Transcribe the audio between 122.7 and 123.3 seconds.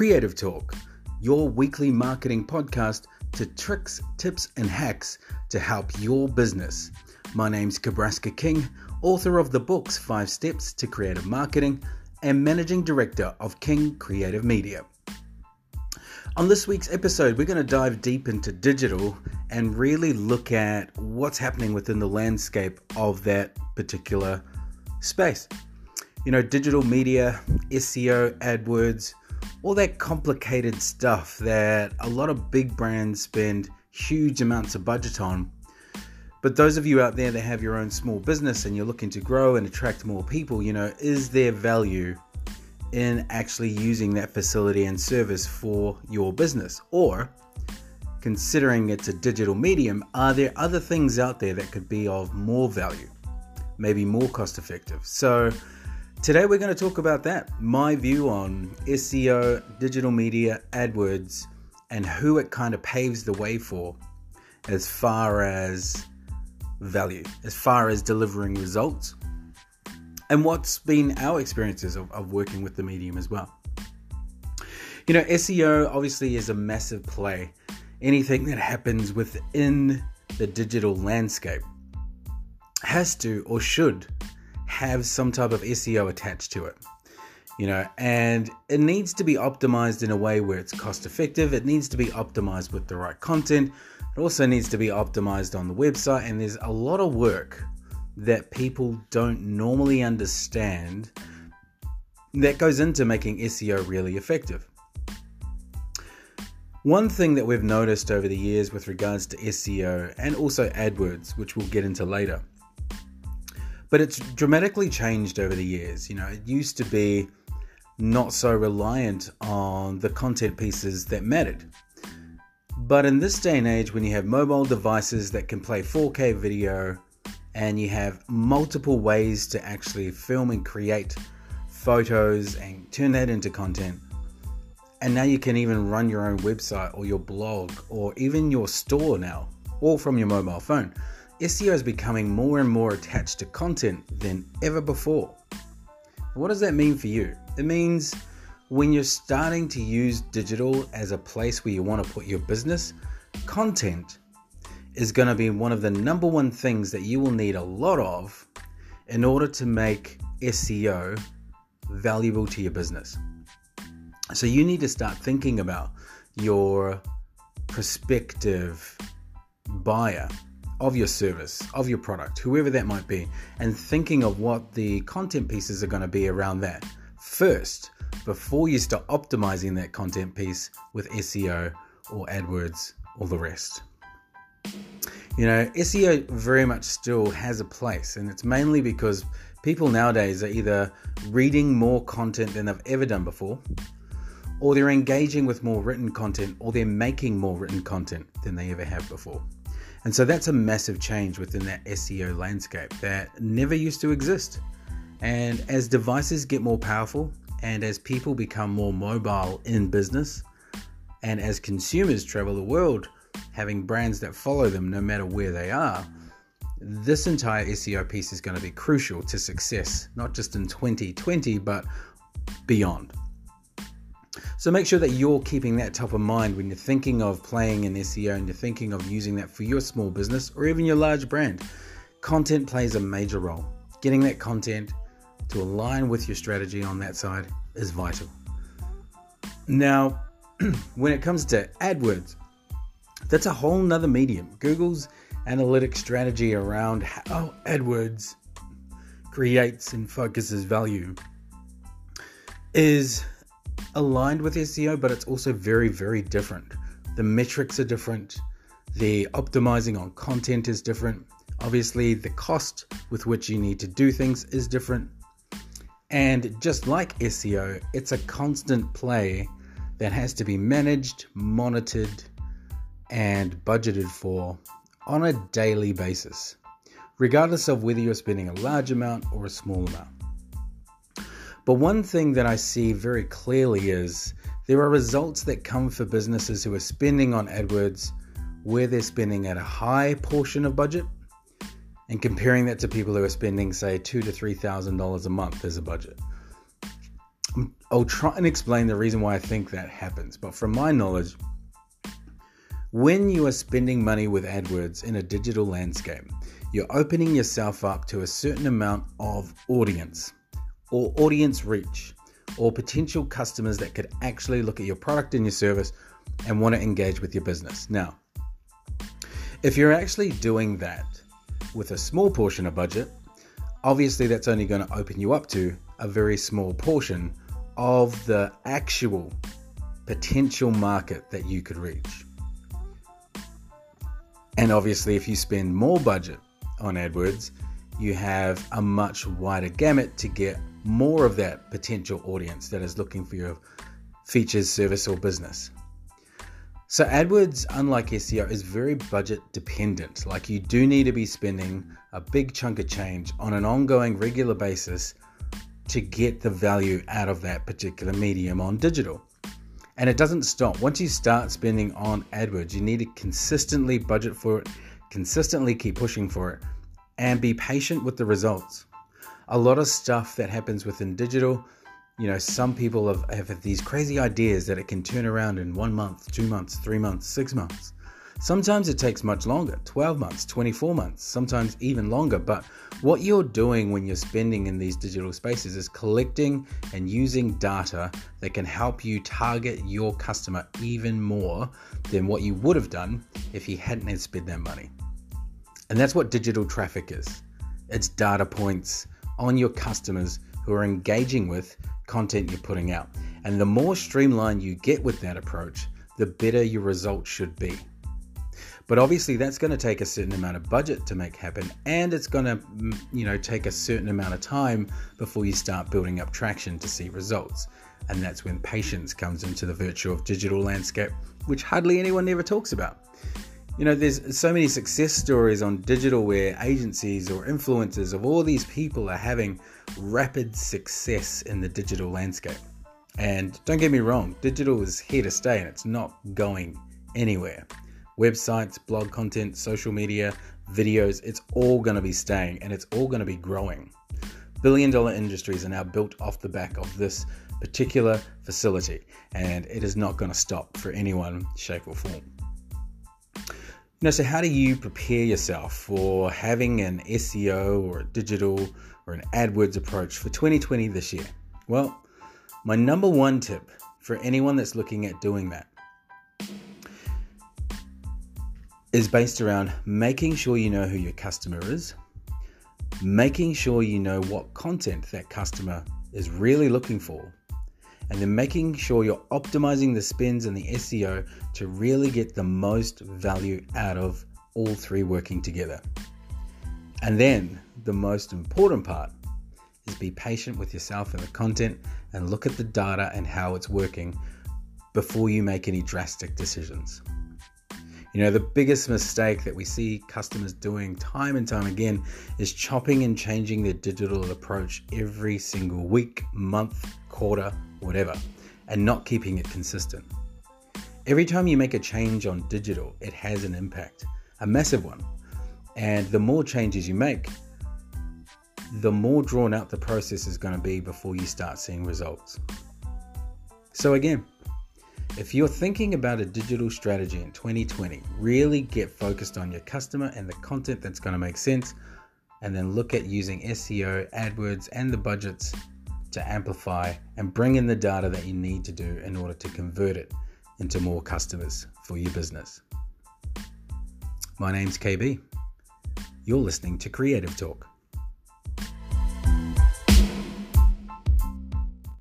But in